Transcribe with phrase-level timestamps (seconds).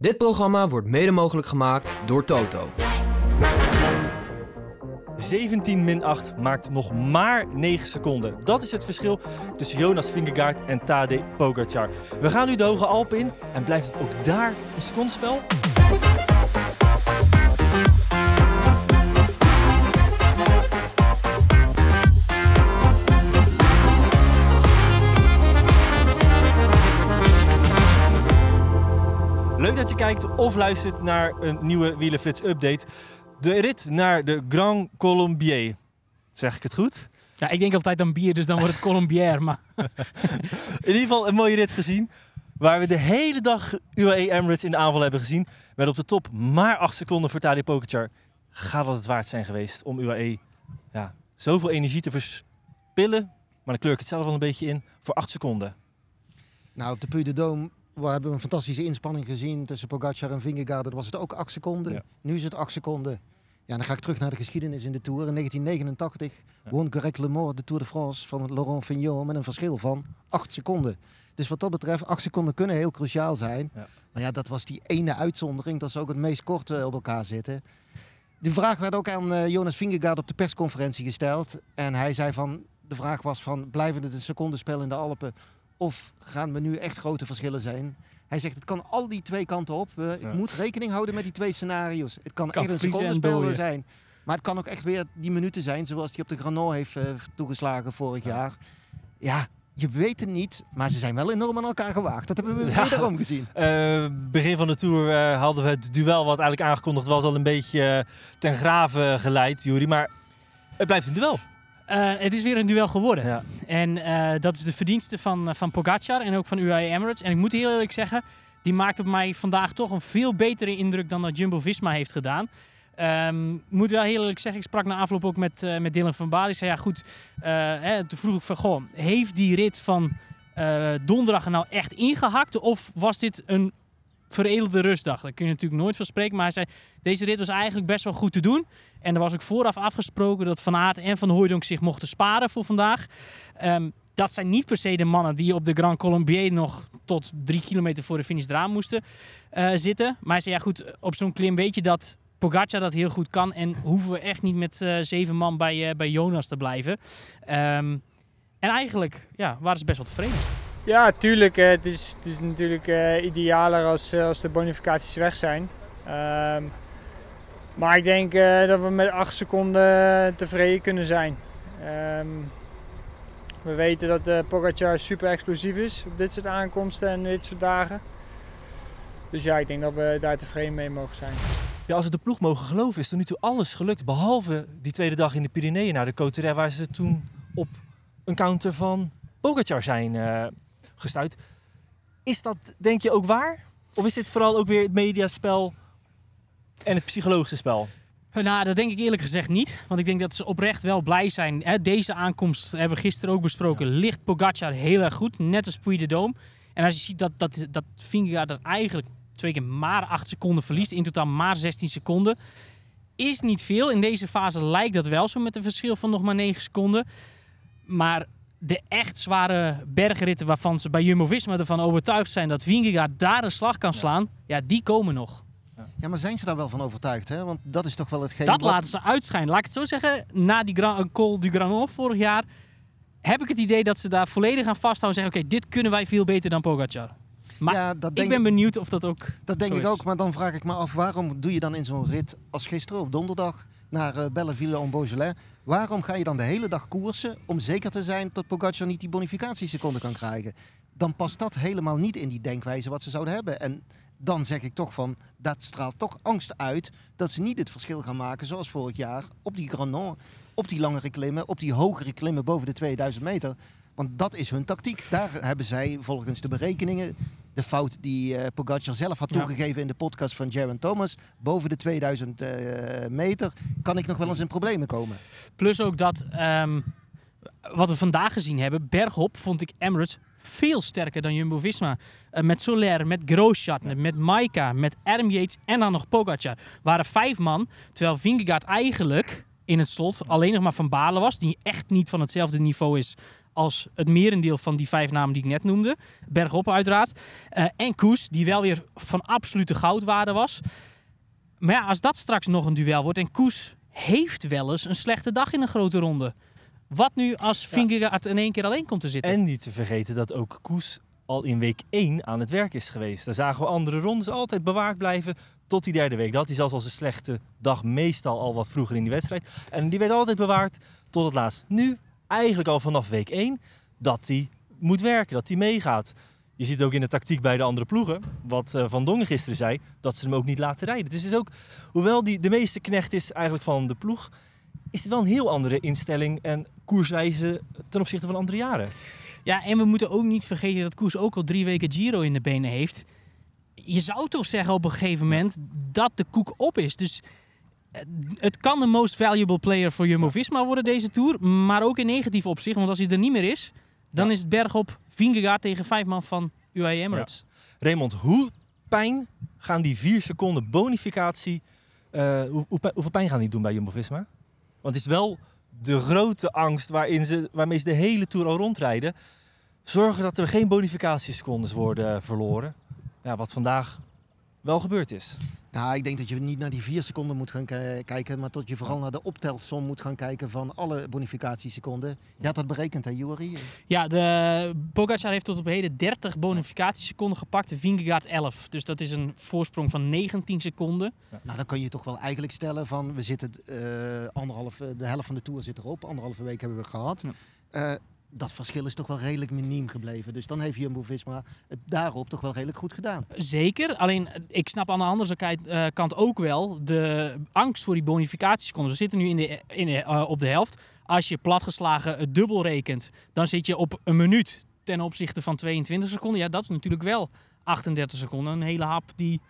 [0.00, 2.68] Dit programma wordt mede mogelijk gemaakt door Toto.
[5.16, 8.34] 17 min 8 maakt nog maar 9 seconden.
[8.44, 9.20] Dat is het verschil
[9.56, 11.90] tussen Jonas Vingegaard en Tadej Pogacar.
[12.20, 15.40] We gaan nu de Hoge Alpen in en blijft het ook daar een secondenspel?
[29.98, 32.86] Kijkt of luistert naar een nieuwe Wielenflits update.
[33.40, 35.76] De rit naar de Grand Colombier.
[36.32, 37.08] Zeg ik het goed?
[37.36, 39.40] Ja, ik denk altijd aan bier, dus dan wordt het Colombière.
[39.40, 39.60] Maar
[40.80, 42.10] In ieder geval een mooie rit gezien.
[42.58, 45.46] Waar we de hele dag UAE Emirates in de aanval hebben gezien.
[45.76, 48.08] Met op de top maar 8 seconden voor Tadej Pogacar.
[48.50, 50.38] Gaat dat het waard zijn geweest om UAE
[50.92, 53.22] ja, zoveel energie te verspillen.
[53.64, 54.84] Maar dan kleur ik het zelf wel een beetje in.
[55.02, 55.76] Voor 8 seconden.
[56.72, 60.40] Nou, op de Puy de Dôme we hebben een fantastische inspanning gezien tussen Pogacar en
[60.40, 60.84] Vingegaard.
[60.84, 61.92] Dat was het ook 8 seconden.
[61.92, 62.02] Ja.
[62.20, 63.20] Nu is het 8 seconden.
[63.64, 65.26] Ja, dan ga ik terug naar de geschiedenis in de Tour.
[65.26, 66.32] In 1989
[66.70, 70.52] won Greg LeMond de Tour de France van Laurent Fignon met een verschil van 8
[70.52, 70.96] seconden.
[71.34, 73.70] Dus wat dat betreft, 8 seconden kunnen heel cruciaal zijn.
[73.74, 73.86] Ja.
[74.12, 75.80] Maar ja, dat was die ene uitzondering.
[75.80, 77.62] Dat ze ook het meest kort op elkaar zitten.
[78.38, 81.60] De vraag werd ook aan eh, Jonas Vingegaard op de persconferentie gesteld.
[81.74, 85.34] En hij zei van, de vraag was van, blijven het een secondenspel in de Alpen?
[85.78, 87.96] Of gaan we nu echt grote verschillen zijn?
[88.28, 89.88] Hij zegt, het kan al die twee kanten op.
[89.96, 90.12] Ja.
[90.12, 92.18] Ik moet rekening houden met die twee scenario's.
[92.22, 93.84] Het kan, Kan echt een secondenspel zijn.
[94.24, 96.96] Maar het kan ook echt weer die minuten zijn zoals hij op de Granon heeft
[96.96, 97.02] eh,
[97.34, 98.52] toegeslagen vorig jaar.
[99.18, 102.28] Ja, je weet het niet, maar ze zijn wel enorm aan elkaar gewaagd.
[102.28, 102.82] Dat hebben we Ja.
[102.82, 103.46] wederom gezien.
[103.54, 107.42] Eh, begin van de Tour hadden we het duel wat eigenlijk aangekondigd was al een
[107.42, 108.06] beetje
[108.38, 109.88] ten grave geleid, Jury.
[109.88, 110.10] Maar
[110.76, 111.38] het blijft een duel.
[111.88, 113.24] Eh, het is weer een duel geworden.
[113.24, 113.42] Ja.
[113.66, 117.22] En eh, dat is de verdienste van, eh, van Pogacar en ook van UAE Emirates.
[117.22, 118.22] En ik moet heel eerlijk zeggen,
[118.62, 122.48] die maakt op mij vandaag toch een veel betere indruk dan dat Jumbo-Visma heeft gedaan.
[122.96, 126.28] Ik moet wel heel eerlijk zeggen, ik sprak na afloop ook met, met Dylan van
[126.28, 126.44] Baal.
[126.44, 127.04] Die zei, ja goed,
[127.40, 130.12] hè, toen vroeg ik van, goh, heeft die rit van
[131.04, 132.58] donderdag er nou echt ingehakt?
[132.58, 133.72] Of was dit een
[134.28, 135.20] veredelde rustdag?
[135.20, 136.36] Daar kun je natuurlijk nooit van spreken.
[136.36, 136.66] Maar hij zei,
[137.02, 138.66] deze rit was eigenlijk best wel goed te doen.
[139.00, 142.50] En er was ook vooraf afgesproken dat Van Aert en Van Hooijdonk zich mochten sparen
[142.50, 143.06] voor vandaag.
[143.54, 147.30] Ehm, dat zijn niet per se de mannen die op de Grand Colombier nog tot
[147.44, 149.02] drie kilometer voor de finish eraan moesten
[149.50, 150.16] eh, zitten.
[150.20, 153.28] Maar hij zei, ja goed, op zo'n klim weet je dat Pogacar dat heel goed
[153.28, 153.52] kan.
[153.52, 156.98] En hoeven we echt niet met eh, zeven man bij, eh, bij Jonas te blijven.
[157.40, 157.96] Ehm,
[158.58, 160.57] en eigenlijk ja, waren ze best wel tevreden.
[160.88, 161.56] Ja, tuurlijk.
[161.56, 165.68] eh, Het is, het is natuurlijk eh, idealer als, eh, als de bonificaties weg zijn.
[166.04, 166.62] Ehm,
[167.74, 168.32] maar ik denk
[168.68, 171.36] dat we met 8 seconden tevreden kunnen zijn.
[171.84, 172.26] Ehm,
[173.62, 177.60] we weten dat eh Pogacar super explosief is op dit soort aankomsten en dit soort
[177.60, 178.00] dagen.
[179.30, 181.32] Dus ja, ik denk dat we daar tevreden mee mogen zijn.
[181.86, 184.04] Ja, als we de ploeg mogen geloven, is tot nu toe alles gelukt.
[184.04, 187.68] Behalve die tweede dag in de Pyreneeën naar de Coterre, waar ze toen op
[188.24, 189.10] een counter van
[189.40, 190.46] Pogacar zijn eh,
[191.00, 191.36] gestuurd.
[192.22, 193.64] Is dat, denk je, ook waar?
[193.94, 195.74] Of is dit vooral ook weer het mediaspel
[196.84, 197.88] en het psychologische spel?
[198.32, 199.82] Nou, dat denk ik eerlijk gezegd niet.
[199.88, 201.78] Want ik denk dat ze oprecht wel blij zijn.
[201.82, 203.86] Deze aankomst hebben we gisteren ook besproken.
[203.86, 205.38] Ligt Pogacar heel erg goed.
[205.38, 206.40] Net als Puy de Dôme.
[206.74, 210.64] En als je ziet dat, dat, dat Vingegaard er eigenlijk twee keer maar 8 seconden
[210.64, 210.92] verliest.
[210.92, 212.38] In totaal maar 16 seconden.
[213.16, 213.90] Is niet veel.
[213.90, 217.06] In deze fase lijkt dat wel zo met een verschil van nog maar 9 seconden.
[217.84, 218.26] Maar
[218.58, 223.52] de echt zware bergritten waarvan ze bij Jumbo-Visma ervan overtuigd zijn dat Vingegaard daar een
[223.52, 224.28] slag kan slaan.
[224.46, 225.44] Ja, die komen nog.
[226.00, 227.28] Ja, maar zijn ze daar wel van overtuigd?
[227.28, 227.44] Hè?
[227.44, 228.46] Want dat is toch wel hetgeen...
[228.46, 229.48] Dat wat- laten ze uitschijnen.
[229.48, 230.26] Laat ik het zo zeggen.
[230.32, 232.44] Na die Grand, Col du Granon vorig jaar
[233.20, 235.08] heb ik het idee dat ze daar volledig aan vasthouden.
[235.08, 237.10] En zeggen, oké, dit kunnen wij veel beter dan Pogacar.
[237.58, 239.88] Maar ja, dat ik denk, ben benieuwd of dat ook dat denk zo ik is.
[239.90, 240.04] ook.
[240.04, 243.02] Maar dan vraag ik me af, waarom doe je dan in zo'n rit als gisteren
[243.02, 245.34] op donderdag naar eh Belleville en Beaujolais?
[245.68, 249.00] Waarom ga je dan de hele dag koersen om zeker te zijn dat Pogacar niet
[249.00, 250.52] die bonificatieseconde kan krijgen?
[250.94, 253.60] Dan past dat helemaal niet in die denkwijze wat ze zouden hebben.
[253.60, 253.82] En
[254.16, 258.00] dan zeg ik toch van, dat straalt toch angst uit dat ze niet het verschil
[258.00, 260.18] gaan maken zoals vorig jaar op die Granon,
[260.54, 263.56] op die langere klimmen, op die hogere klimmen boven de 2000 meter.
[263.94, 265.04] Want dat is hun tactiek.
[265.10, 267.16] Daar hebben zij volgens de berekeningen
[267.58, 269.38] de fout die eh Pogacar zelf had Ja.
[269.38, 271.14] toegegeven in de podcast van Jaron Thomas.
[271.38, 273.52] Boven de 2000 eh, meter
[273.82, 275.16] kan ik nog wel eens in problemen komen.
[275.56, 276.80] Plus ook dat, ehm,
[277.74, 281.98] wat we vandaag gezien hebben, bergop vond ik Emirates veel sterker dan Jumbo-Visma.
[282.30, 286.58] Eh, met Soler, met Grosjean, met Maika, met Adam Yates en dan nog Pogacar.
[286.82, 291.38] Waren vijf man, terwijl Vingegaard eigenlijk in het slot alleen nog maar Van Balen was.
[291.38, 293.14] Die echt niet van hetzelfde niveau is
[293.58, 295.96] als het merendeel van die vijf namen die ik net noemde.
[296.28, 297.20] Bergop uiteraard.
[297.48, 300.60] Eh, en Koes, die wel weer van absolute goudwaarde was.
[301.58, 304.96] Maar ja, als dat straks nog een duel wordt en Koes heeft wel eens een
[304.96, 306.34] slechte dag in een grote ronde.
[306.88, 309.32] Wat nu als Vingegaard in één keer alleen komt te zitten?
[309.32, 312.88] En niet te vergeten dat ook Koes al in week 1 aan het werk is
[312.88, 313.24] geweest.
[313.24, 315.34] Daar zagen we andere rondes altijd bewaard blijven
[315.66, 316.32] tot die derde week.
[316.32, 319.48] Dat hij zelfs als een slechte dag meestal al wat vroeger in die wedstrijd.
[319.70, 320.78] En die werd altijd bewaard
[321.10, 321.64] tot het laatst.
[321.68, 323.60] Nu, eigenlijk al vanaf week 1,
[323.98, 324.48] dat hij
[324.78, 326.12] moet werken, dat hij meegaat.
[326.56, 329.56] Je ziet ook in de tactiek bij de andere ploegen, wat eh, Van Dongen gisteren
[329.56, 331.10] zei, dat ze hem ook niet laten rijden.
[331.10, 331.50] Dus is ook,
[331.92, 334.30] hoewel die de meeste knecht is eigenlijk van de ploeg,
[334.90, 338.88] is het wel een heel andere instelling en koerswijze ten opzichte van andere jaren.
[339.44, 342.32] Ja, en we moeten ook niet vergeten dat Koes ook al drie weken Giro in
[342.32, 343.04] de benen heeft.
[343.74, 345.56] Je zou toch zeggen op een gegeven moment
[345.92, 346.96] dat de koek op is.
[346.96, 347.22] Dus
[348.34, 351.42] het kan de most valuable player voor Jumbo-Visma worden deze Tour.
[351.48, 352.76] Maar ook in negatief opzicht.
[352.76, 353.72] Want als hij er niet meer is,
[354.10, 354.32] dan Ja.
[354.32, 357.44] is het bergop Vingegaard tegen vijf man van UAE Emirates.
[357.78, 358.50] Raymond, hoe
[358.88, 359.26] pijn
[359.56, 361.62] gaan die vier seconden bonificatie,
[362.10, 364.26] eh, hoe, hoe, hoeveel pijn gaan die doen bij Jumbo-Visma?
[364.80, 365.38] Want het is wel
[365.82, 369.14] de grote angst waarin ze, waarmee ze de hele Tour al rondrijden.
[369.82, 372.74] Zorgen dat er geen bonificatiesecondes worden verloren.
[373.22, 374.00] Ja, wat vandaag
[374.60, 375.36] wel gebeurd is.
[375.78, 378.50] Nou, ik denk dat je niet naar die vier seconden moet gaan ki- kijken, maar
[378.50, 382.18] dat je vooral naar de optelsom moet gaan kijken van alle bonificatieseconden.
[382.40, 383.56] Je had dat berekend, hè, Juri?
[383.86, 387.74] Ja, de Pogacar heeft tot op heden 30 bonificatieseconden gepakt.
[387.78, 388.68] Vingegaard 11.
[388.68, 391.12] Dus dat is een voorsprong van 19 seconden.
[391.42, 395.26] Nou, dan kan je toch wel eigenlijk stellen van we zitten eh anderhalf, de helft
[395.26, 397.22] van de tour zit erop, anderhalve week hebben we gehad.
[397.22, 397.30] Ja.
[397.70, 397.98] Eh,
[398.30, 400.32] dat verschil is toch wel redelijk miniem gebleven.
[400.32, 403.26] Dus dan heeft Jumbo-Visma het daarop toch wel redelijk goed gedaan.
[403.36, 403.96] Zeker.
[403.96, 407.94] Alleen, eh, ik snap aan de andere kant, eh, kant ook wel de angst voor
[407.94, 408.90] die bonificatieseconden.
[408.90, 410.80] We zitten nu in de, in de, eh, op de helft.
[411.04, 415.56] Als je platgeslagen het dubbel rekent, dan zit je op een minuut ten opzichte van
[415.56, 416.40] 22 seconden.
[416.40, 417.30] Ja, dat is natuurlijk wel
[417.64, 418.52] 38 seconden.
[418.52, 419.40] Een hele hap die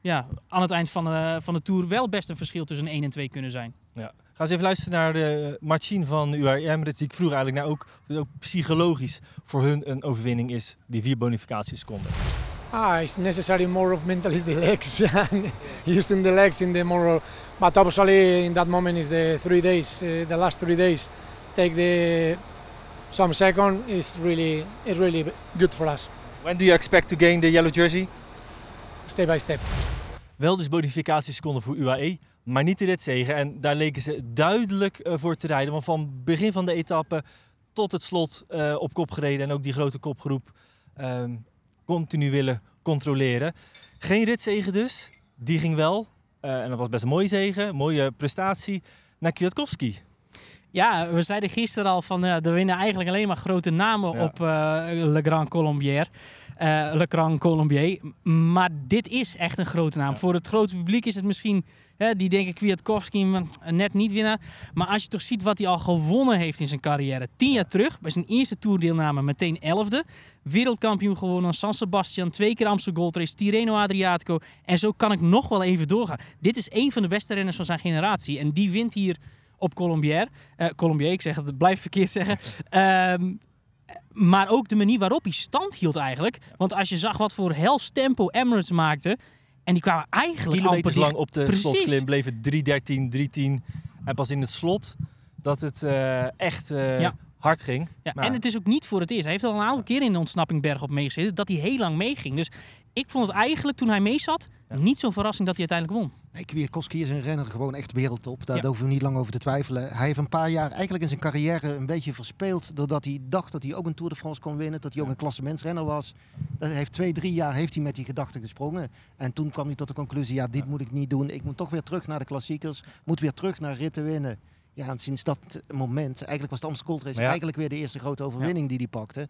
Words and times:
ja, 0.00 0.26
aan 0.48 0.62
het 0.62 0.70
eind 0.70 0.90
van 0.90 1.04
de, 1.04 1.38
van 1.42 1.54
de 1.54 1.62
Tour 1.62 1.88
wel 1.88 2.08
best 2.08 2.28
een 2.28 2.36
verschil 2.36 2.64
tussen 2.64 2.86
1 2.86 3.04
en 3.04 3.10
2 3.10 3.28
kunnen 3.28 3.50
zijn. 3.50 3.74
Ja. 3.92 4.12
Ga 4.36 4.42
eens 4.42 4.50
even 4.50 4.64
luisteren 4.64 4.92
naar 4.92 5.12
de 5.12 5.56
Marcin 5.60 6.06
van 6.06 6.32
UAE. 6.32 6.82
Die 6.82 6.94
ik 6.98 7.14
vroeg 7.14 7.32
eigenlijk 7.32 7.56
naar 7.56 7.72
ook, 7.72 7.86
ook 8.08 8.28
psychologisch 8.38 9.20
voor 9.44 9.62
hun 9.62 9.90
een 9.90 10.02
overwinning 10.02 10.50
is. 10.50 10.76
Die 10.86 11.02
vier 11.02 11.16
bonificatieseconden. 11.16 12.10
Ah, 12.70 13.02
it's 13.02 13.16
necessary 13.16 13.64
more 13.64 13.94
of 13.94 14.04
mentally 14.04 14.40
the 14.40 14.54
legs 14.54 15.02
and 15.30 15.52
using 15.84 16.24
the 16.24 16.30
legs 16.30 16.60
in 16.60 16.72
the 16.72 16.84
more. 16.84 17.20
But 17.58 17.76
obviously, 17.76 18.44
in 18.44 18.52
that 18.52 18.66
moment 18.66 18.96
is 18.96 19.08
the 19.08 19.38
three 19.42 19.60
days, 19.60 20.02
uh, 20.02 20.26
the 20.28 20.36
last 20.36 20.58
three 20.58 20.76
days. 20.76 21.08
Take 21.54 21.74
the 21.74 22.36
some 23.10 23.32
second 23.32 23.88
is 23.88 24.16
really 24.22 24.64
is 24.82 24.98
really 24.98 25.32
good 25.58 25.74
for 25.74 25.86
us. 25.86 26.08
When 26.42 26.56
do 26.56 26.64
you 26.64 26.74
expect 26.74 27.08
to 27.08 27.16
gain 27.18 27.40
the 27.40 27.50
yellow 27.50 27.72
jersey? 27.72 28.08
Step 29.06 29.26
by 29.26 29.38
step. 29.38 29.60
Wel 30.36 30.56
dus 30.56 30.68
bonificatieseconden 30.68 31.62
voor 31.62 31.76
UAE, 31.76 32.18
maar 32.46 32.62
niet 32.62 32.78
de 32.78 32.84
ritzegen. 32.84 33.34
En 33.34 33.60
daar 33.60 33.74
leken 33.74 34.02
ze 34.02 34.20
duidelijk 34.32 34.98
eh, 34.98 35.14
voor 35.16 35.36
te 35.36 35.46
rijden. 35.46 35.72
Want 35.72 35.84
van 35.84 36.20
begin 36.24 36.52
van 36.52 36.66
de 36.66 36.72
etappe 36.72 37.22
tot 37.72 37.92
het 37.92 38.02
slot 38.02 38.44
eh, 38.48 38.76
op 38.78 38.92
kop 38.92 39.10
gereden. 39.10 39.46
En 39.46 39.52
ook 39.52 39.62
die 39.62 39.72
grote 39.72 39.98
kopgroep 39.98 40.52
ehm, 40.94 41.36
continu 41.84 42.30
willen 42.30 42.62
controleren. 42.82 43.52
Geen 43.98 44.24
ritzegen 44.24 44.72
dus. 44.72 45.10
Die 45.34 45.58
ging 45.58 45.74
wel. 45.74 46.06
Eh, 46.40 46.62
en 46.62 46.68
dat 46.68 46.78
was 46.78 46.88
best 46.88 47.02
een 47.02 47.08
mooie 47.08 47.28
zegen, 47.28 47.74
mooie 47.74 48.12
prestatie. 48.12 48.82
Naar 49.18 49.32
Kwiatkowski. 49.32 49.98
Ja, 50.76 51.12
we 51.12 51.22
zeiden 51.22 51.50
gisteren 51.50 51.90
al 51.90 52.02
van 52.02 52.20
ja, 52.20 52.40
er 52.40 52.52
winnen 52.52 52.76
eigenlijk 52.76 53.08
alleen 53.08 53.26
maar 53.26 53.36
grote 53.36 53.70
namen 53.70 54.12
Ja. 54.12 54.24
op 54.24 54.40
eh, 54.40 54.46
Le 54.90 55.20
Grand 55.22 55.48
Colombier. 55.48 56.08
Eh, 56.56 56.66
Le 56.94 57.06
Grand 57.08 57.40
Colombier. 57.40 58.00
Maar 58.22 58.68
dit 58.86 59.08
is 59.08 59.36
echt 59.36 59.58
een 59.58 59.66
grote 59.66 59.98
naam. 59.98 60.12
Ja. 60.12 60.18
Voor 60.18 60.34
het 60.34 60.46
grote 60.46 60.76
publiek 60.76 61.06
is 61.06 61.14
het 61.14 61.24
misschien, 61.24 61.64
hè, 61.96 62.14
die 62.14 62.28
denken 62.28 62.54
Kwiatkowski 62.54 63.24
net 63.70 63.94
niet 63.94 64.12
winnaar. 64.12 64.40
Maar 64.74 64.86
als 64.86 65.02
je 65.02 65.08
toch 65.08 65.20
ziet 65.20 65.42
wat 65.42 65.58
hij 65.58 65.66
al 65.66 65.78
gewonnen 65.78 66.38
heeft 66.38 66.60
in 66.60 66.66
zijn 66.66 66.80
carrière. 66.80 67.28
Tien 67.36 67.52
jaar 67.52 67.66
terug, 67.68 68.00
bij 68.00 68.10
zijn 68.10 68.24
eerste 68.28 68.58
toerdeelname 68.58 69.22
meteen 69.22 69.60
elfde. 69.60 70.04
Wereldkampioen 70.42 71.16
gewonnen, 71.16 71.52
San 71.54 71.74
Sebastian, 71.74 72.30
twee 72.30 72.54
keer 72.54 72.66
Amsterdam 72.66 73.02
Gold 73.02 73.16
Race, 73.16 73.34
Tirreno 73.34 73.76
Adriatico. 73.76 74.38
En 74.64 74.78
zo 74.78 74.92
kan 74.92 75.12
ik 75.12 75.20
nog 75.20 75.48
wel 75.48 75.62
even 75.62 75.88
doorgaan. 75.88 76.18
Dit 76.40 76.56
is 76.56 76.68
een 76.72 76.92
van 76.92 77.02
de 77.02 77.08
beste 77.08 77.34
renners 77.34 77.56
van 77.56 77.64
zijn 77.64 77.78
generatie. 77.78 78.38
En 78.38 78.50
die 78.50 78.70
wint 78.70 78.94
hier 78.94 79.16
op 79.58 79.74
Colombier. 79.74 80.28
Eh 80.56 80.68
Colombier, 80.76 81.12
ik 81.12 81.22
zeg 81.22 81.36
het, 81.36 81.58
blijft 81.58 81.80
verkeerd 81.80 82.10
zeggen. 82.10 82.38
Ehm, 82.68 83.34
maar 84.12 84.48
ook 84.48 84.68
de 84.68 84.76
manier 84.76 84.98
waarop 84.98 85.22
hij 85.22 85.32
stand 85.32 85.74
hield 85.74 85.96
eigenlijk. 85.96 86.38
Want 86.56 86.72
als 86.74 86.88
je 86.88 86.96
zag 86.96 87.16
wat 87.16 87.34
voor 87.34 87.52
hels 87.52 87.90
tempo 87.90 88.28
Emirates 88.28 88.70
maakte... 88.70 89.18
En 89.64 89.72
die 89.74 89.82
kwamen 89.82 90.06
eigenlijk 90.10 90.46
amper 90.46 90.62
Kilometers 90.62 90.94
lang 90.94 91.12
op 91.12 91.32
de 91.32 91.44
Precies. 91.44 91.60
slotklim 91.62 92.04
bleef 92.04 92.24
het 92.24 92.34
3.13, 92.54 93.60
3.10. 93.60 93.76
En 94.04 94.14
pas 94.14 94.30
in 94.30 94.40
het 94.40 94.50
slot 94.50 94.96
dat 95.36 95.60
het 95.60 95.82
eh, 95.82 96.40
echt 96.40 96.70
eh, 96.70 97.00
Ja. 97.00 97.16
Hard 97.46 97.62
ging. 97.62 97.88
Ja, 98.02 98.12
Maar- 98.14 98.24
En 98.24 98.32
het 98.32 98.44
is 98.44 98.56
ook 98.56 98.66
niet 98.66 98.86
voor 98.86 99.00
het 99.00 99.10
eerst. 99.10 99.22
Hij 99.22 99.32
heeft 99.32 99.44
al 99.44 99.54
een 99.54 99.60
aantal 99.66 99.82
keer 99.82 100.02
in 100.02 100.12
de 100.12 100.18
ontsnapping 100.18 100.62
bergop 100.62 100.90
meegezeten. 100.90 101.34
Dat 101.34 101.48
hij 101.48 101.56
heel 101.56 101.78
lang 101.78 101.96
meeging. 101.96 102.36
Dus 102.36 102.50
ik 102.92 103.10
vond 103.10 103.26
het 103.26 103.36
eigenlijk 103.36 103.76
toen 103.76 103.88
hij 103.88 104.00
mee 104.00 104.18
zat... 104.20 104.48
Ja. 104.68 104.76
niet 104.76 104.98
zo'n 104.98 105.12
verrassing 105.12 105.48
dat 105.48 105.56
hij 105.56 105.66
uiteindelijk 105.68 106.10
won. 106.12 106.20
Nee, 106.32 106.44
Kwiatkowski 106.44 107.00
is 107.02 107.08
een 107.08 107.20
renner 107.20 107.44
gewoon 107.44 107.74
echt 107.74 107.92
wereldtop. 107.92 108.46
Daar 108.46 108.56
Ja. 108.56 108.66
hoeven 108.66 108.86
we 108.86 108.92
niet 108.92 109.02
lang 109.02 109.16
over 109.16 109.32
te 109.32 109.38
twijfelen. 109.38 109.88
Hij 109.88 110.06
heeft 110.06 110.18
een 110.18 110.28
paar 110.28 110.50
jaar 110.50 110.70
eigenlijk 110.70 111.02
in 111.02 111.08
zijn 111.08 111.20
carrière 111.20 111.74
een 111.74 111.86
beetje 111.86 112.14
verspeeld. 112.14 112.76
Doordat 112.76 113.04
hij 113.04 113.18
dacht 113.22 113.52
dat 113.52 113.62
hij 113.62 113.74
ook 113.74 113.86
een 113.86 113.94
Tour 113.94 114.12
de 114.12 114.18
France 114.18 114.40
kon 114.40 114.56
winnen. 114.56 114.80
Dat 114.80 114.94
hij 114.94 115.02
ook 115.02 115.08
een 115.08 115.16
klassementsrenner 115.16 115.84
was. 115.84 116.14
Dat 116.58 116.70
heeft 116.70 116.92
twee, 116.92 117.12
drie 117.12 117.32
jaar 117.32 117.54
heeft 117.54 117.74
hij 117.74 117.82
met 117.82 117.94
die 117.94 118.04
gedachten 118.04 118.40
gesprongen. 118.40 118.90
En 119.16 119.32
toen 119.32 119.50
kwam 119.50 119.66
hij 119.66 119.74
tot 119.74 119.88
de 119.88 119.94
conclusie, 119.94 120.34
ja 120.34 120.46
dit 120.46 120.66
moet 120.66 120.80
ik 120.80 120.92
niet 120.92 121.10
doen. 121.10 121.30
Ik 121.30 121.44
moet 121.44 121.56
toch 121.56 121.70
weer 121.70 121.82
terug 121.82 122.06
naar 122.06 122.18
de 122.18 122.24
klassiekers. 122.24 122.82
Moet 123.04 123.20
weer 123.20 123.32
terug 123.34 123.60
naar 123.60 123.76
ritten 123.76 124.04
winnen. 124.04 124.38
Ja, 124.76 124.88
en 124.88 124.98
sinds 124.98 125.24
dat 125.24 125.62
moment, 125.74 126.22
eigenlijk 126.22 126.50
was 126.50 126.60
de 126.60 126.66
Gold 126.84 127.02
Race 127.02 127.20
ja. 127.20 127.26
eigenlijk 127.26 127.56
weer 127.56 127.68
de 127.68 127.76
eerste 127.76 127.98
grote 127.98 128.22
overwinning 128.22 128.68
die 128.68 128.78
hij 128.78 128.86
pakte. 128.86 129.28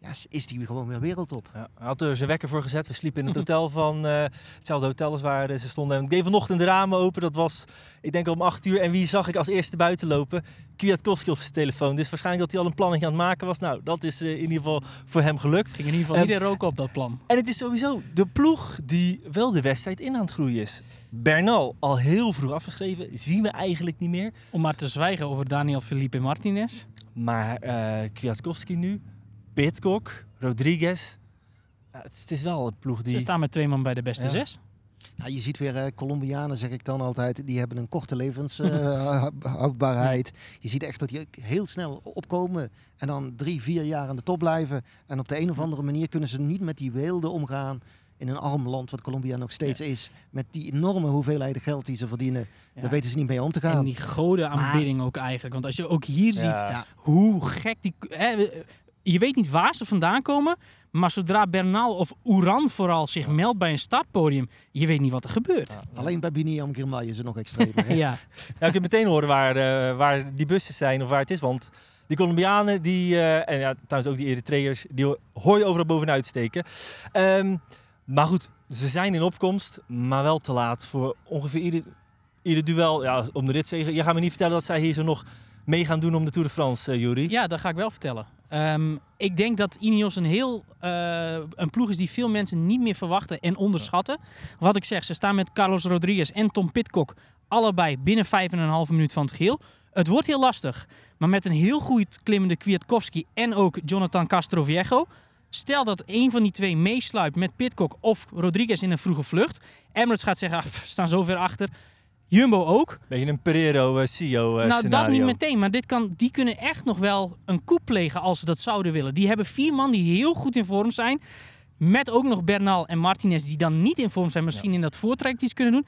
Ja, 0.00 0.08
is 0.28 0.46
die 0.46 0.66
gewoon 0.66 0.86
weer 0.86 1.00
wereldtop. 1.00 1.48
Ja, 1.54 1.68
hij 1.78 1.86
had 1.86 2.00
er 2.00 2.16
zijn 2.16 2.28
wekker 2.28 2.48
voor 2.48 2.62
gezet. 2.62 2.86
We 2.86 2.94
sliepen 2.94 3.20
in 3.20 3.26
het 3.26 3.36
hotel 3.42 3.70
van 3.70 4.06
uh, 4.06 4.24
hetzelfde 4.56 4.86
hotel 4.86 5.12
als 5.12 5.20
waar 5.20 5.50
eh, 5.50 5.58
ze 5.58 5.68
stonden. 5.68 5.96
En 5.96 6.02
ik 6.02 6.10
deed 6.10 6.22
vanochtend 6.22 6.58
de 6.58 6.64
ramen 6.64 6.98
open. 6.98 7.20
Dat 7.20 7.34
was, 7.34 7.64
ik 8.00 8.12
denk 8.12 8.28
om 8.28 8.42
acht 8.42 8.66
uur. 8.66 8.80
En 8.80 8.90
wie 8.90 9.06
zag 9.06 9.28
ik 9.28 9.36
als 9.36 9.46
eerste 9.46 9.76
buiten 9.76 10.08
lopen? 10.08 10.44
Kwiatkowski 10.76 11.30
op 11.30 11.38
zijn 11.38 11.52
telefoon. 11.52 11.96
Dus 11.96 12.10
waarschijnlijk 12.10 12.44
dat 12.44 12.52
hij 12.52 12.60
al 12.60 12.66
een 12.70 12.76
planning 12.76 13.02
aan 13.04 13.08
het 13.08 13.18
maken 13.18 13.46
was. 13.46 13.58
Nou, 13.58 13.80
dat 13.84 14.04
is 14.04 14.22
uh, 14.22 14.30
in 14.30 14.40
ieder 14.40 14.56
geval 14.56 14.82
voor 15.04 15.22
hem 15.22 15.38
gelukt. 15.38 15.66
Het 15.66 15.76
ging 15.76 15.88
in 15.88 15.94
ieder 15.94 16.06
geval 16.06 16.22
um, 16.22 16.28
iedereen 16.28 16.48
roken 16.48 16.68
op 16.68 16.76
dat 16.76 16.92
plan. 16.92 17.20
En 17.26 17.36
het 17.36 17.48
is 17.48 17.56
sowieso 17.56 18.02
de 18.14 18.26
ploeg 18.26 18.78
die 18.84 19.20
wel 19.32 19.52
de 19.52 19.60
wedstrijd 19.60 20.00
in 20.00 20.14
aan 20.14 20.20
het 20.20 20.30
groeien 20.30 20.60
is. 20.60 20.82
Bernal, 21.10 21.76
al 21.78 21.98
heel 21.98 22.32
vroeg 22.32 22.52
afgeschreven, 22.52 23.08
zien 23.12 23.42
we 23.42 23.48
eigenlijk 23.48 23.98
niet 23.98 24.10
meer. 24.10 24.32
Om 24.50 24.60
maar 24.60 24.74
te 24.74 24.88
zwijgen 24.88 25.26
over 25.26 25.48
Daniel 25.48 25.80
Felipe 25.80 26.18
Martinez. 26.18 26.84
Maar 27.12 27.58
Kwiatkowski 28.12 28.76
nu, 28.76 29.00
Pitcock, 29.56 30.24
Rodriguez. 30.38 31.16
Ja, 31.92 32.00
het, 32.02 32.12
is, 32.12 32.20
het, 32.20 32.30
is, 32.30 32.42
wel 32.42 32.66
een 32.66 32.76
ploeg 32.78 33.02
die... 33.02 33.14
Ze 33.14 33.20
staan 33.20 33.40
met 33.40 33.52
twee 33.52 33.68
man 33.68 33.82
bij 33.82 33.94
de 33.94 34.02
beste 34.02 34.24
Ja. 34.24 34.30
zes. 34.30 34.58
Ja, 35.14 35.26
je 35.26 35.40
ziet 35.40 35.58
weer 35.58 35.74
uh, 35.76 35.86
Colombianen, 35.94 36.56
zeg 36.56 36.70
ik 36.70 36.84
dan 36.84 37.00
altijd, 37.00 37.46
die 37.46 37.58
hebben 37.58 37.78
een 37.78 37.88
korte 37.88 38.16
levenshoudbaarheid. 38.16 40.32
je 40.60 40.68
ziet 40.68 40.82
echt 40.82 40.98
dat 40.98 41.08
die 41.08 41.28
heel 41.40 41.66
snel 41.66 42.00
opkomen 42.04 42.70
en 42.96 43.06
dan 43.06 43.32
drie, 43.36 43.62
vier 43.62 43.82
jaar 43.82 44.08
aan 44.08 44.16
de 44.16 44.22
top 44.22 44.38
blijven. 44.38 44.84
En 45.06 45.18
op 45.18 45.28
de 45.28 45.40
een 45.40 45.50
of 45.50 45.58
andere 45.58 45.82
manier 45.82 46.08
kunnen 46.08 46.28
ze 46.28 46.40
niet 46.40 46.60
met 46.60 46.76
die 46.76 46.92
weelde 46.92 47.28
omgaan 47.28 47.80
in 48.16 48.28
een 48.28 48.36
arm 48.36 48.68
land, 48.68 48.90
wat 48.90 49.00
Colombia 49.02 49.36
nog 49.36 49.52
steeds 49.52 49.80
is. 49.80 50.10
Met 50.30 50.46
die 50.50 50.72
enorme 50.72 51.08
hoeveelheden 51.08 51.62
geld 51.62 51.86
die 51.86 51.96
ze 51.96 52.08
verdienen, 52.08 52.46
Ja. 52.74 52.80
daar 52.80 52.90
weten 52.90 53.10
ze 53.10 53.16
niet 53.16 53.28
mee 53.28 53.42
om 53.42 53.52
te 53.52 53.60
gaan. 53.60 53.76
En 53.78 53.84
die 53.84 53.96
goden 53.96 54.50
aanbidding 54.50 55.00
ook 55.00 55.16
eigenlijk. 55.16 55.52
Want 55.52 55.66
als 55.66 55.76
je 55.76 55.88
ook 55.88 56.04
hier 56.04 56.32
ziet 56.32 56.42
Ja. 56.42 56.86
hoe 56.96 57.46
gek 57.46 57.76
die... 57.80 57.94
Hè, 58.08 58.48
je 59.12 59.18
weet 59.18 59.36
niet 59.36 59.50
waar 59.50 59.74
ze 59.74 59.84
vandaan 59.84 60.22
komen. 60.22 60.56
Maar 60.90 61.10
zodra 61.10 61.46
Bernal 61.46 61.94
of 61.94 62.12
Oeran 62.24 62.70
vooral 62.70 63.06
zich 63.06 63.26
meldt 63.28 63.58
bij 63.58 63.70
een 63.70 63.78
startpodium... 63.78 64.48
je 64.70 64.86
weet 64.86 65.00
niet 65.00 65.10
wat 65.10 65.24
er 65.24 65.30
gebeurt. 65.30 65.76
Alleen 65.94 66.20
bij 66.20 66.32
Biniam 66.32 66.74
Girmay 66.74 67.06
is 67.06 67.16
het 67.16 67.26
nog 67.26 67.36
extremer. 67.36 67.86
hè? 67.86 67.94
Ja, 68.04 68.08
Nou, 68.10 68.18
je 68.58 68.70
kunt 68.70 68.82
meteen 68.82 69.06
horen 69.06 69.28
waar, 69.28 69.56
eh, 69.56 69.96
waar 69.96 70.34
die 70.34 70.46
bussen 70.46 70.74
zijn 70.74 71.02
of 71.02 71.08
waar 71.08 71.20
het 71.20 71.30
is. 71.30 71.40
Want 71.40 71.70
die 72.06 72.16
Colombianen, 72.16 72.82
die, 72.82 73.14
eh, 73.14 73.54
en 73.54 73.58
ja, 73.58 73.74
trouwens 73.86 74.12
ook 74.12 74.18
die 74.18 74.26
Eritreërs, 74.26 74.84
die 74.90 75.16
hoor 75.32 75.58
je 75.58 75.64
overal 75.64 75.86
bovenuit 75.86 76.26
steken. 76.26 76.64
Ehm, 77.12 77.56
maar 78.04 78.26
goed, 78.26 78.50
ze 78.70 78.88
zijn 78.88 79.14
in 79.14 79.22
opkomst, 79.22 79.80
maar 79.86 80.22
wel 80.22 80.38
te 80.38 80.52
laat 80.52 80.86
voor 80.86 81.16
ongeveer 81.24 81.60
ieder, 81.60 81.82
ieder 82.42 82.64
duel. 82.64 83.02
Ja, 83.02 83.24
om 83.32 83.46
de 83.46 83.52
rit 83.52 83.68
zeggen. 83.68 83.94
Je 83.94 84.02
gaat 84.02 84.14
me 84.14 84.20
niet 84.20 84.28
vertellen 84.28 84.52
dat 84.54 84.64
zij 84.64 84.80
hier 84.80 84.94
zo 84.94 85.02
nog 85.02 85.24
mee 85.66 85.84
gaan 85.84 86.00
doen 86.00 86.14
om 86.14 86.24
de 86.24 86.30
Tour 86.30 86.46
de 86.46 86.52
France, 86.52 86.94
uh, 86.94 87.00
Jury. 87.00 87.30
ja, 87.30 87.46
dat 87.46 87.60
ga 87.60 87.68
ik 87.68 87.76
wel 87.76 87.90
vertellen. 87.90 88.26
Um, 88.52 89.00
ik 89.16 89.36
denk 89.36 89.56
dat 89.56 89.76
Ineos 89.80 90.16
een 90.16 90.24
heel 90.24 90.64
uh, 90.84 91.32
een 91.54 91.70
ploeg 91.70 91.90
is 91.90 91.96
die 91.96 92.10
veel 92.10 92.28
mensen 92.28 92.66
niet 92.66 92.80
meer 92.80 92.94
verwachten 92.94 93.40
en 93.40 93.56
onderschatten. 93.56 94.18
Wat 94.58 94.76
ik 94.76 94.84
zeg, 94.84 95.04
ze 95.04 95.14
staan 95.14 95.34
met 95.34 95.52
Carlos 95.52 95.84
Rodriguez 95.84 96.30
en 96.30 96.50
Tom 96.50 96.72
Pitcock 96.72 97.14
allebei 97.48 97.98
binnen 97.98 98.26
5,5 98.26 98.30
minuut 98.90 99.12
van 99.12 99.24
het 99.24 99.34
geel. 99.34 99.60
Het 99.92 100.06
wordt 100.06 100.26
heel 100.26 100.40
lastig, 100.40 100.88
maar 101.18 101.28
met 101.28 101.44
een 101.44 101.52
heel 101.52 101.80
goed 101.80 102.20
klimmende 102.22 102.56
Kwiatkowski 102.56 103.24
en 103.34 103.54
ook 103.54 103.78
Jonathan 103.84 104.26
Castroviejo. 104.26 105.06
Stel 105.50 105.84
dat 105.84 106.02
een 106.06 106.30
van 106.30 106.42
die 106.42 106.52
twee 106.52 106.76
meesluipt 106.76 107.36
met 107.36 107.56
Pitcock 107.56 107.96
of 108.00 108.26
Rodriguez 108.34 108.82
in 108.82 108.90
een 108.90 108.98
vroege 108.98 109.22
vlucht. 109.22 109.60
Emirates 109.92 110.22
gaat 110.22 110.38
zeggen, 110.38 110.58
ah, 110.58 110.64
we 110.64 110.70
staan 110.84 111.08
zo 111.08 111.22
ver 111.22 111.36
achter. 111.36 111.68
Jumbo 112.28 112.64
ook. 112.64 112.98
Beetje 113.08 113.26
een 113.26 113.42
Pereiro 113.42 114.00
uh, 114.00 114.06
CEO 114.06 114.60
uh, 114.60 114.66
Nou, 114.66 114.80
scenario. 114.80 115.06
dat 115.06 115.16
niet 115.16 115.24
meteen. 115.24 115.58
Maar 115.58 115.70
dit 115.70 115.86
kan, 115.86 116.14
die 116.16 116.30
kunnen 116.30 116.58
echt 116.58 116.84
nog 116.84 116.98
wel 116.98 117.36
een 117.44 117.64
coup 117.64 117.80
plegen 117.84 118.20
als 118.20 118.38
ze 118.38 118.44
dat 118.44 118.58
zouden 118.58 118.92
willen. 118.92 119.14
Die 119.14 119.26
hebben 119.26 119.46
vier 119.46 119.74
man 119.74 119.90
die 119.90 120.16
heel 120.16 120.34
goed 120.34 120.56
in 120.56 120.64
vorm 120.64 120.90
zijn. 120.90 121.20
Met 121.76 122.10
ook 122.10 122.24
nog 122.24 122.44
Bernal 122.44 122.86
en 122.86 122.98
Martinez 122.98 123.44
die 123.44 123.56
dan 123.56 123.82
niet 123.82 123.98
in 123.98 124.10
vorm 124.10 124.30
zijn. 124.30 124.44
Misschien 124.44 124.70
ja. 124.70 124.74
in 124.74 124.82
dat 124.82 124.96
voortrek 124.96 125.40
iets 125.40 125.54
kunnen 125.54 125.74
doen. 125.74 125.86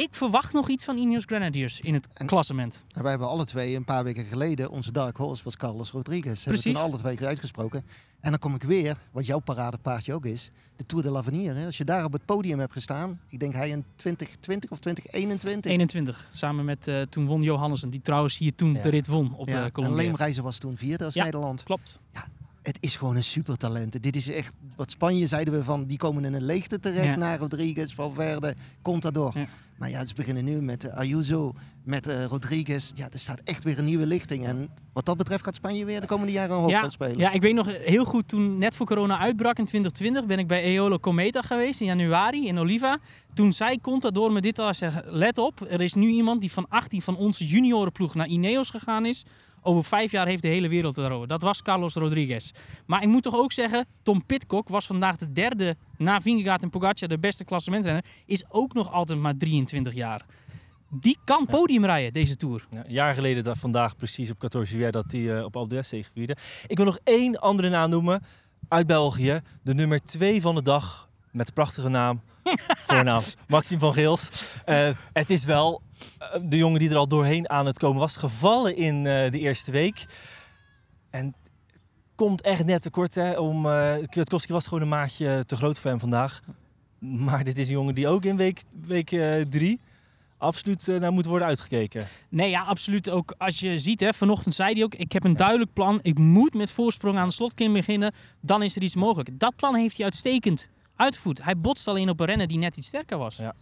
Ik 0.00 0.14
verwacht 0.14 0.52
nog 0.52 0.68
iets 0.68 0.84
van 0.84 0.96
Ineos 0.96 1.24
Grenadiers 1.24 1.80
in 1.80 1.94
het 1.94 2.08
en, 2.12 2.26
klassement. 2.26 2.82
En 2.92 3.02
wij 3.02 3.10
hebben 3.10 3.28
alle 3.28 3.44
twee 3.44 3.76
een 3.76 3.84
paar 3.84 4.04
weken 4.04 4.24
geleden... 4.24 4.70
onze 4.70 4.92
dark 4.92 5.16
horse 5.16 5.44
was 5.44 5.56
Carlos 5.56 5.90
Rodriguez. 5.90 6.42
Precies. 6.42 6.44
Hebben 6.44 6.62
we 6.62 6.72
toen 6.72 6.82
alle 6.82 6.98
twee 6.98 7.16
keer 7.16 7.26
uitgesproken. 7.26 7.82
En 8.20 8.30
dan 8.30 8.38
kom 8.38 8.54
ik 8.54 8.62
weer, 8.62 8.96
wat 9.10 9.26
jouw 9.26 9.38
paradepaardje 9.38 10.14
ook 10.14 10.24
is... 10.24 10.50
de 10.76 10.86
Tour 10.86 11.04
de 11.04 11.10
l'Avenir. 11.10 11.54
Hè? 11.54 11.66
Als 11.66 11.76
je 11.76 11.84
daar 11.84 12.04
op 12.04 12.12
het 12.12 12.24
podium 12.24 12.58
hebt 12.58 12.72
gestaan... 12.72 13.20
ik 13.28 13.40
denk 13.40 13.54
hij 13.54 13.68
in 13.68 13.84
2020 13.96 14.70
of 14.70 14.78
2021. 14.78 15.70
21, 15.70 16.28
samen 16.32 16.64
met 16.64 16.88
uh, 16.88 17.02
toen 17.02 17.26
won 17.26 17.42
Johannessen. 17.42 17.90
Die 17.90 18.02
trouwens 18.02 18.38
hier 18.38 18.54
toen 18.54 18.72
ja. 18.72 18.82
de 18.82 18.88
rit 18.88 19.06
won 19.06 19.34
op 19.34 19.48
ja. 19.48 19.64
uh, 19.64 19.70
Colombia. 19.70 19.98
En 19.98 20.04
Leemreizen 20.04 20.42
was 20.42 20.58
toen 20.58 20.76
vierde 20.76 21.04
als 21.04 21.14
ja, 21.14 21.24
Nederland. 21.24 21.62
klopt. 21.62 21.98
Ja, 22.12 22.24
het 22.62 22.76
is 22.80 22.96
gewoon 22.96 23.16
een 23.16 23.24
supertalent. 23.24 24.02
Dit 24.02 24.16
is 24.16 24.28
echt, 24.28 24.52
wat 24.76 24.90
Spanje 24.90 25.26
zeiden 25.26 25.54
we 25.54 25.64
van, 25.64 25.86
die 25.86 25.98
komen 25.98 26.24
in 26.24 26.34
een 26.34 26.44
leegte 26.44 26.80
terecht 26.80 27.16
naar 27.16 27.38
Rodriguez, 27.38 27.94
Valverde, 27.94 28.54
Contador. 28.82 29.38
Ja. 29.38 29.46
Maar 29.80 29.90
ja, 29.90 30.04
ze 30.04 30.14
beginnen 30.14 30.44
nu 30.44 30.62
met 30.62 30.84
uh, 30.84 30.94
Ayuso, 30.94 31.54
met 31.84 32.08
uh, 32.08 32.24
Rodriguez. 32.24 32.92
Ja, 32.94 33.08
er 33.12 33.18
staat 33.18 33.40
echt 33.44 33.64
weer 33.64 33.78
een 33.78 33.84
nieuwe 33.84 34.06
lichting. 34.06 34.46
En 34.46 34.70
wat 34.92 35.06
dat 35.06 35.16
betreft 35.16 35.44
gaat 35.44 35.54
Spanje 35.54 35.84
weer 35.84 36.00
de 36.00 36.06
komende 36.06 36.32
jaren 36.32 36.56
een 36.56 36.60
hoofdrol 36.60 36.82
ja, 36.82 36.90
spelen. 36.90 37.18
Ja, 37.18 37.30
ik 37.30 37.42
weet 37.42 37.54
nog 37.54 37.66
heel 37.84 38.04
goed, 38.04 38.28
toen 38.28 38.58
net 38.58 38.74
voor 38.74 38.86
corona 38.86 39.18
uitbrak 39.18 39.58
in 39.58 39.64
2020, 39.64 40.26
ben 40.26 40.38
ik 40.38 40.46
bij 40.46 40.62
Eolo 40.62 40.98
Cometa 40.98 41.42
geweest 41.42 41.80
in 41.80 41.86
januari 41.86 42.46
in 42.46 42.58
Oliva. 42.58 42.98
Toen 43.34 43.52
zei 43.52 43.80
Contador 43.80 44.32
me 44.32 44.40
dit 44.40 44.58
al 44.58 44.74
zeggen, 44.74 45.04
let 45.06 45.38
op, 45.38 45.60
er 45.68 45.80
is 45.80 45.94
nu 45.94 46.08
iemand 46.08 46.40
die 46.40 46.52
van 46.52 46.66
18 46.68 47.02
van 47.02 47.16
onze 47.16 47.46
juniorenploeg 47.46 48.14
naar 48.14 48.26
Ineos 48.26 48.70
gegaan 48.70 49.06
is. 49.06 49.24
Over 49.62 49.84
vijf 49.84 50.10
jaar 50.10 50.26
heeft 50.26 50.42
de 50.42 50.48
hele 50.48 50.68
wereld 50.68 50.98
erover. 50.98 51.28
Dat 51.28 51.42
was 51.42 51.62
Carlos 51.62 51.94
Rodriguez. 51.94 52.50
Maar 52.86 53.02
ik 53.02 53.08
moet 53.08 53.22
toch 53.22 53.36
ook 53.36 53.52
zeggen, 53.52 53.86
Tom 54.02 54.26
Pitcock 54.26 54.68
was 54.68 54.86
vandaag 54.86 55.16
de 55.16 55.32
derde 55.32 55.76
na 55.96 56.20
Vingegaard 56.20 56.62
en 56.62 56.70
Pogacar 56.70 57.08
de 57.08 57.18
beste 57.18 57.44
klassementsrenner. 57.44 58.04
Is 58.26 58.44
ook 58.48 58.74
nog 58.74 58.92
altijd 58.92 59.18
maar 59.18 59.36
23 59.36 59.94
jaar. 59.94 60.24
Die 60.90 61.18
kan 61.24 61.46
podium 61.46 61.84
rijden, 61.84 62.12
deze 62.12 62.36
Tour. 62.36 62.66
Ja, 62.70 62.84
een 62.84 62.92
jaar 62.92 63.14
geleden, 63.14 63.44
dat 63.44 63.58
vandaag 63.58 63.96
precies 63.96 64.30
op 64.30 64.36
14 64.38 64.64
juillet, 64.64 64.92
dat 64.92 65.12
hij 65.12 65.20
uh, 65.20 65.44
op 65.44 65.56
Alpe 65.56 65.68
d'Huez 65.68 65.88
zegevierde. 65.88 66.36
Ik 66.66 66.76
wil 66.76 66.86
nog 66.86 66.98
één 67.04 67.40
andere 67.40 67.68
naam 67.68 67.90
noemen 67.90 68.22
uit 68.68 68.86
België. 68.86 69.40
De 69.62 69.74
nummer 69.74 70.02
2 70.02 70.40
van 70.40 70.54
de 70.54 70.62
dag, 70.62 71.08
met 71.30 71.46
de 71.46 71.52
prachtige 71.52 71.88
naam. 71.88 72.20
Voornaam, 72.86 73.22
Maxime 73.48 73.80
van 73.80 73.92
Geels. 73.92 74.30
Uh, 74.66 74.88
het 75.12 75.30
is 75.30 75.44
wel 75.44 75.82
de 76.42 76.56
jongen 76.56 76.78
die 76.78 76.90
er 76.90 76.96
al 76.96 77.08
doorheen 77.08 77.50
aan 77.50 77.66
het 77.66 77.78
komen 77.78 78.00
was. 78.00 78.16
Gevallen 78.16 78.76
in 78.76 78.96
uh, 78.96 79.30
de 79.30 79.38
eerste 79.38 79.70
week. 79.70 80.06
En 81.10 81.34
komt 82.14 82.40
echt 82.40 82.64
net 82.64 82.82
tekort. 82.82 83.14
Hè, 83.14 83.38
om, 83.38 83.66
uh, 83.66 83.94
Kwiatkowski 84.06 84.52
was 84.52 84.66
gewoon 84.66 84.82
een 84.82 84.88
maatje 84.88 85.44
te 85.46 85.56
groot 85.56 85.78
voor 85.78 85.90
hem 85.90 86.00
vandaag. 86.00 86.40
Maar 86.98 87.44
dit 87.44 87.58
is 87.58 87.66
een 87.66 87.74
jongen 87.74 87.94
die 87.94 88.08
ook 88.08 88.24
in 88.24 88.36
week, 88.36 88.62
week 88.86 89.08
drie 89.48 89.80
absoluut 90.40 90.88
uh, 90.88 91.00
naar 91.00 91.12
moet 91.12 91.26
worden 91.26 91.48
uitgekeken. 91.48 92.06
Nee, 92.28 92.50
ja, 92.50 92.62
absoluut. 92.62 93.10
Ook 93.10 93.34
als 93.38 93.60
je 93.60 93.78
ziet, 93.78 94.00
hè, 94.00 94.14
vanochtend 94.14 94.54
zei 94.54 94.72
hij 94.72 94.82
ook... 94.82 94.94
ik 94.94 95.12
heb 95.12 95.24
een 95.24 95.36
duidelijk 95.36 95.72
plan. 95.72 95.98
Ik 96.02 96.18
moet 96.18 96.54
met 96.54 96.70
voorsprong 96.70 97.18
aan 97.18 97.28
de 97.28 97.34
slotkin 97.34 97.72
beginnen. 97.72 98.14
Dan 98.40 98.62
is 98.62 98.76
er 98.76 98.82
iets 98.82 98.94
mogelijk. 98.94 99.38
Dat 99.38 99.56
plan 99.56 99.74
heeft 99.74 99.96
hij 99.96 100.04
uitstekend 100.04 100.68
uitgevoerd. 100.96 101.44
Hij 101.44 101.56
botst 101.56 101.88
alleen 101.88 102.08
op 102.08 102.20
een 102.20 102.26
renner 102.26 102.46
die 102.46 102.58
net 102.58 102.76
iets 102.76 102.86
sterker 102.86 103.18
was. 103.18 103.36
Ja. 103.36 103.54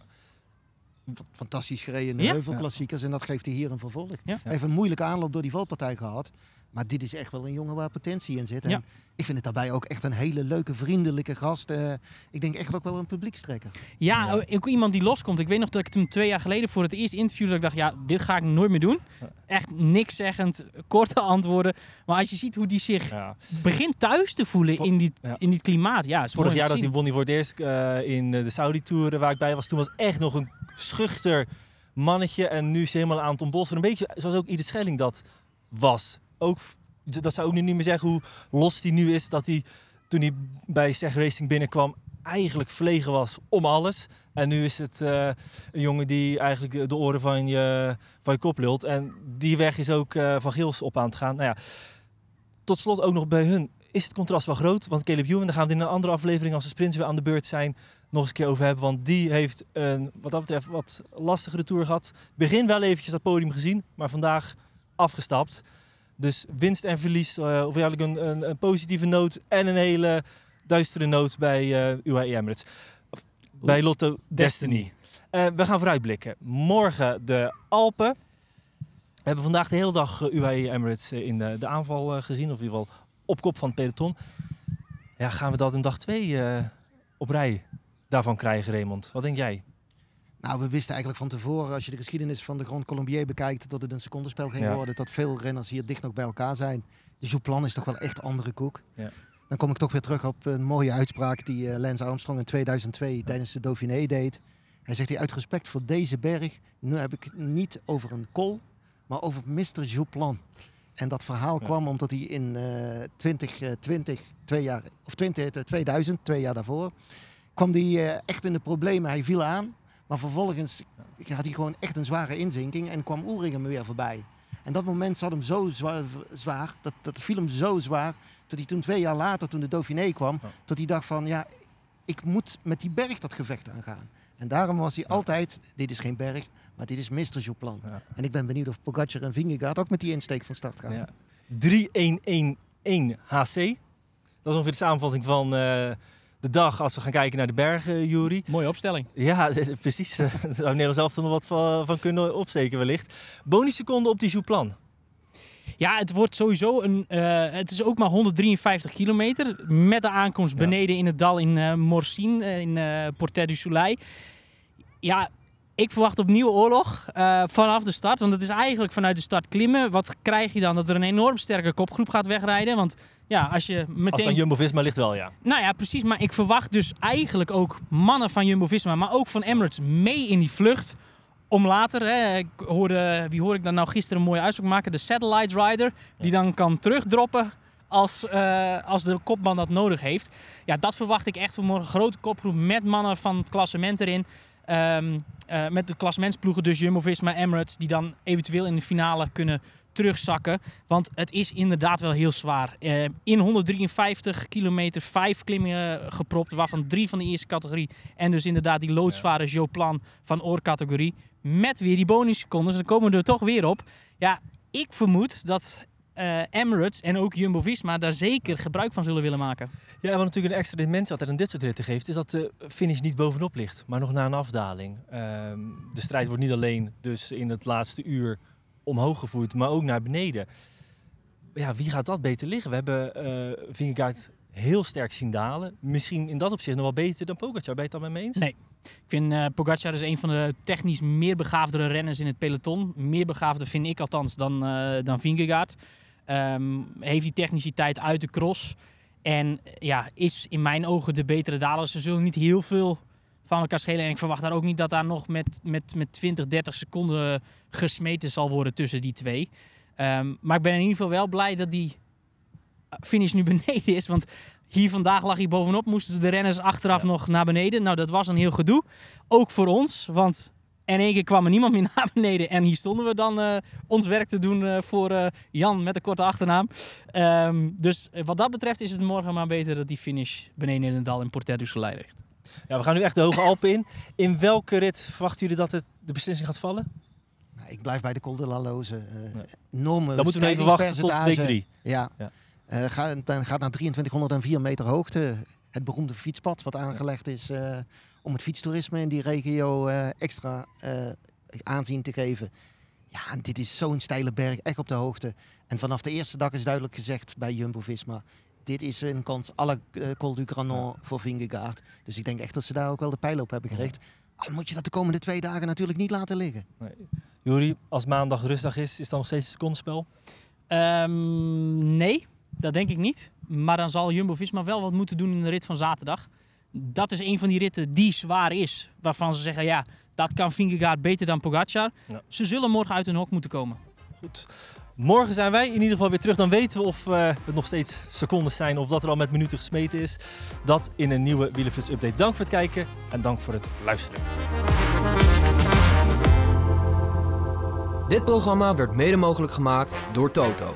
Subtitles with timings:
[1.31, 2.31] Fantastisch gereden in de ja.
[2.31, 3.03] heuvelklassiekers.
[3.03, 4.09] En dat geeft hij hier een vervolg.
[4.23, 6.31] Hij heeft een moeilijke aanloop door die valpartij gehad.
[6.71, 8.63] Maar dit is echt wel een jongen waar potentie in zit.
[8.63, 8.81] En ja.
[9.15, 11.71] ik vind het daarbij ook echt een hele leuke, vriendelijke gast.
[11.71, 11.93] Uh,
[12.31, 13.69] ik denk echt ook wel een publiekstrekker.
[13.97, 15.39] Ja, ja, ook iemand die loskomt.
[15.39, 17.59] Ik weet nog dat ik hem twee jaar geleden voor het eerst interviewde.
[17.59, 18.99] Dat ik dacht, ja, dit ga ik nooit meer doen.
[19.45, 21.73] Echt niks zeggend, korte antwoorden.
[22.05, 23.35] Maar als je ziet hoe die zich ja.
[23.63, 26.05] begint thuis te voelen in, die, in dit klimaat.
[26.05, 29.31] Ja, Vorig jaar dat hij won hij voor het eerst uh, in de Saudi-tour waar
[29.31, 29.67] ik bij was.
[29.67, 31.47] Toen was echt nog een schuchter
[31.93, 32.47] mannetje.
[32.47, 33.71] En nu is hij helemaal aan Tom Bos.
[33.71, 35.23] Een beetje zoals ook Edith Schelling dat
[35.69, 36.57] was ook,
[37.03, 39.29] dat zou ook nu niet meer zeggen hoe los hij nu is.
[39.29, 39.63] Dat hij
[40.07, 40.33] toen hij
[40.65, 44.07] bij Seg Racing binnenkwam eigenlijk verlegen was om alles.
[44.33, 45.27] En nu is het uh,
[45.71, 48.83] een jongen die eigenlijk de oren van je, van je kop lult.
[48.83, 51.35] En die weg is ook uh, van Gils op aan het gaan.
[51.35, 51.61] Nou ja,
[52.63, 54.87] tot slot ook nog bij hun is het contrast wel groot.
[54.87, 57.15] Want Caleb Ewan, daar gaan we in een andere aflevering als de sprints weer aan
[57.15, 57.75] de beurt zijn
[58.09, 58.83] nog eens een keer over hebben.
[58.83, 62.11] Want die heeft een, wat dat betreft wat lastigere tour gehad.
[62.35, 64.55] Begin wel eventjes dat podium gezien, maar vandaag
[64.95, 65.61] afgestapt.
[66.19, 70.23] Dus winst en verlies, uh, of eigenlijk een, een, een, positieve noot en een hele
[70.65, 72.65] duistere noot bij uh, UAE Emirates.
[73.09, 74.93] Of, bij Lotto Destiny.
[75.31, 76.35] Uh, we gaan vooruitblikken.
[76.39, 78.15] Morgen de Alpen.
[79.15, 82.63] We hebben vandaag de hele dag UAE Emirates in de, de aanval gezien, of in
[82.63, 82.95] ieder geval
[83.25, 84.15] op kop van het peloton.
[85.17, 86.39] Ja, gaan we dat in dag 2
[87.17, 87.63] op rij
[88.07, 89.09] daarvan krijgen, Raymond?
[89.13, 89.63] Wat denk jij?
[90.41, 93.69] Nou, we wisten eigenlijk van tevoren, als je de geschiedenis van de Grand Colombier bekijkt,
[93.69, 94.95] dat het een secondenspel ging worden.
[94.95, 96.83] Dat veel renners hier dicht nog bij elkaar zijn.
[97.19, 98.81] De Jouplan is toch wel echt andere koek.
[98.93, 99.11] Ja.
[99.47, 102.45] Dan kom ik toch weer terug op een mooie uitspraak die uh, Lance Armstrong in
[102.45, 104.39] 2002 tijdens de Dauphiné deed.
[104.83, 108.59] Hij zegt, uit respect voor deze berg, nu heb ik het niet over een kol,
[109.07, 109.83] maar over Mr.
[109.83, 110.39] Jouplan.
[110.93, 116.23] En dat verhaal kwam omdat hij in uh, 2020, twee jaar, of 20, 2000, eh,
[116.23, 116.91] twee jaar daarvoor,
[117.53, 119.09] kwam hij uh, echt in de problemen.
[119.09, 119.75] Hij viel aan
[120.09, 120.83] maar vervolgens
[121.27, 124.23] had hij gewoon echt een zware inzinking en kwam Ulringen weer voorbij.
[124.63, 128.13] En dat moment zat hem zo zwaar, zwaar dat, dat viel hem zo zwaar,
[128.47, 131.47] dat hij toen twee jaar later, toen de Dauphiné kwam, dat hij dacht van, ja,
[132.05, 134.09] ik moet met die berg dat gevecht aangaan.
[134.37, 137.39] En daarom was hij altijd, dit is geen berg, maar dit is Mr.
[137.39, 137.81] Jouplan.
[137.83, 138.01] Ja.
[138.15, 140.93] En ik ben benieuwd of Pogacar en Vingegaard ook met die insteek van start gaan.
[140.93, 141.07] Ja.
[143.15, 143.77] 3-1-1-1 HC.
[144.41, 145.53] Dat is ongeveer de samenvatting van...
[145.53, 145.91] Uh,
[146.39, 148.43] de dag als we gaan kijken naar de bergen, Jury.
[148.47, 149.05] Mooie opstelling.
[149.13, 150.15] Ja, precies.
[150.15, 153.13] Daar zou Nederland zelf nog wat van, van, kunnen opsteken wellicht.
[153.43, 154.75] Bonusseconde op die Jouplan.
[155.77, 157.05] Ja, het wordt sowieso een.
[157.09, 159.55] Uh, het is ook maar 153 kilometer.
[159.67, 163.55] Met de aankomst beneden in het dal in uh, Morsin, uh, in uh, Portet du
[163.55, 163.95] Soleil.
[164.99, 165.29] Ja,
[165.79, 167.05] ik verwacht opnieuw oorlog
[167.45, 168.19] vanaf de start.
[168.19, 169.91] Want het is eigenlijk vanuit de start klimmen.
[169.91, 170.75] Wat krijg je dan?
[170.75, 172.75] Dat er een enorm sterke kopgroep gaat wegrijden.
[172.75, 172.95] Want
[173.27, 174.11] ja, als je meteen...
[174.11, 175.29] Als dan Jumbo-Visma ligt wel, ja.
[175.43, 176.03] Nou ja, precies.
[176.03, 180.39] Maar ik verwacht dus eigenlijk ook mannen van Jumbo-Visma, maar ook van Emirates mee in
[180.39, 180.95] die vlucht.
[181.47, 184.91] Om later, hè, ik hoorde, wie hoor ik dan nou gisteren een mooie uitspraak maken?
[184.91, 187.51] De Satellite Rider, die dan kan terugdroppen
[187.87, 190.29] als, uh, als de kopman dat nodig heeft.
[190.65, 191.85] Ja, dat verwacht ik echt voor morgen.
[191.87, 194.25] Grote kopgroep met mannen van het klassement erin.
[194.71, 199.61] Um, uh, met de klassementsploegen, dus Jumbo-Visma, Emirates, die dan eventueel in de finale kunnen
[199.91, 200.59] terugzakken.
[200.87, 202.75] Want het is inderdaad wel heel zwaar.
[202.79, 207.89] Uh, in 153 kilometer vijf klimmingen gepropt, waarvan drie van de eerste categorie.
[208.15, 209.49] En dus inderdaad die loodzware ja.
[209.49, 211.13] Joe-plan van oorcategorie.
[211.41, 212.75] Met weer die bonussecondes.
[212.75, 213.83] Dan komen we er toch weer op.
[214.17, 215.85] Ja, ik vermoed dat
[216.19, 219.69] uh, Emirates en ook Jumbo-Visma daar zeker gebruik van zullen willen maken.
[220.01, 222.51] Ja, wat natuurlijk een extra dimensie altijd aan dit soort ritten geeft, is dat de
[222.67, 224.97] finish niet bovenop ligt, maar nog na een afdaling.
[225.05, 225.11] Uh,
[225.93, 228.39] de strijd wordt niet alleen dus in het laatste uur
[228.83, 230.47] omhoog gevoerd, maar ook naar beneden.
[231.53, 232.69] Ja, wie gaat dat beter liggen?
[232.69, 235.75] We hebben uh, Vingegaard heel sterk zien dalen.
[235.79, 237.75] Misschien in dat opzicht nog wel beter dan Pogacar.
[237.75, 238.37] Ben je het dan met me eens?
[238.37, 238.55] Nee.
[238.83, 242.93] Ik vind uh, Pogacar is een van de technisch meer begaafdere renners in het peloton.
[242.95, 245.75] Meer begaafde vind ik althans dan, uh, dan Vingegaard.
[246.31, 248.75] Um, heeft die techniciteit uit de cross.
[249.21, 251.87] En ja, is in mijn ogen de betere daler.
[251.87, 252.99] Ze zullen niet heel veel
[253.45, 254.05] van elkaar schelen.
[254.05, 257.43] En ik verwacht daar ook niet dat daar nog met, met, met 20, 30 seconden
[257.69, 259.49] gesmeten zal worden tussen die twee.
[259.97, 261.95] Um, maar ik ben in ieder geval wel blij dat die
[263.01, 264.07] finish nu beneden is.
[264.07, 264.25] Want
[264.67, 265.85] hier vandaag lag hij bovenop.
[265.85, 267.83] Moesten de renners achteraf nog naar beneden.
[267.83, 268.83] Nou, dat was een heel gedoe.
[269.27, 270.07] Ook voor ons.
[270.11, 270.51] Want
[270.93, 272.49] in één keer kwam er niemand meer naar beneden.
[272.49, 275.95] En hier stonden we dan uh, ons werk te doen uh, voor uh, Jan met
[275.95, 276.69] een korte achternaam.
[277.13, 280.95] Um, dus wat dat betreft is het morgen maar beter dat die finish beneden in
[280.95, 282.21] het dal in Portet du Soleil ligt.
[282.67, 283.85] Ja, we gaan nu echt de Hoge Alpen in.
[284.15, 286.91] In welke rit verwachten jullie dat het, de beslissing gaat vallen?
[287.55, 288.95] Nou, ik blijf bij de Col de la Loze.
[288.95, 289.41] Uh,
[289.79, 291.65] enorme Dan moeten we even wachten tot week 3.
[291.83, 292.09] Ja.
[292.17, 292.31] ja.
[292.69, 295.35] Uh, gaat, dan gaat naar 2304 meter hoogte.
[295.69, 297.77] Het beroemde fietspad wat aangelegd is uh,
[298.21, 300.65] om het fietstoerisme in die regio extra
[301.63, 302.51] aanzien te geven.
[303.09, 305.33] Ja, dit is zo'n steile berg, echt op de hoogte.
[305.67, 308.23] En vanaf de eerste dag is duidelijk gezegd bij Jumbo-Visma
[308.69, 311.81] dit is een kans alle uh, Col du Granon voor Vingegaard.
[312.03, 313.97] Dus ik denk echt dat ze daar ook wel de pijlen op hebben gericht.
[314.35, 316.63] Al moet je dat de komende twee dagen natuurlijk niet laten liggen.
[316.77, 316.91] Nee.
[317.43, 320.05] Jury, als maandag rustdag is, is dan nog steeds een secondenspel?
[320.67, 323.31] Um, nee, dat denk ik niet.
[323.47, 326.27] Maar dan zal Jumbo-Visma wel wat moeten doen in de rit van zaterdag.
[326.71, 328.89] Dat is een van die ritten die zwaar is.
[329.01, 331.89] Waarvan ze zeggen, ja, dat kan Vingegaard beter dan Pogacar.
[332.07, 332.21] Ja.
[332.27, 333.77] Ze zullen morgen uit hun hok moeten komen.
[334.19, 334.47] Goed.
[334.95, 336.35] Morgen zijn wij in ieder geval weer terug.
[336.35, 339.31] Dan weten we of uh, het nog steeds secondes zijn of dat er al met
[339.31, 340.17] minuten gesmeten is.
[340.65, 342.15] Dat in een nieuwe Wielenflits update.
[342.15, 344.21] Dank voor het kijken en dank voor het luisteren.
[348.07, 350.75] Dit programma werd mede mogelijk gemaakt door Toto.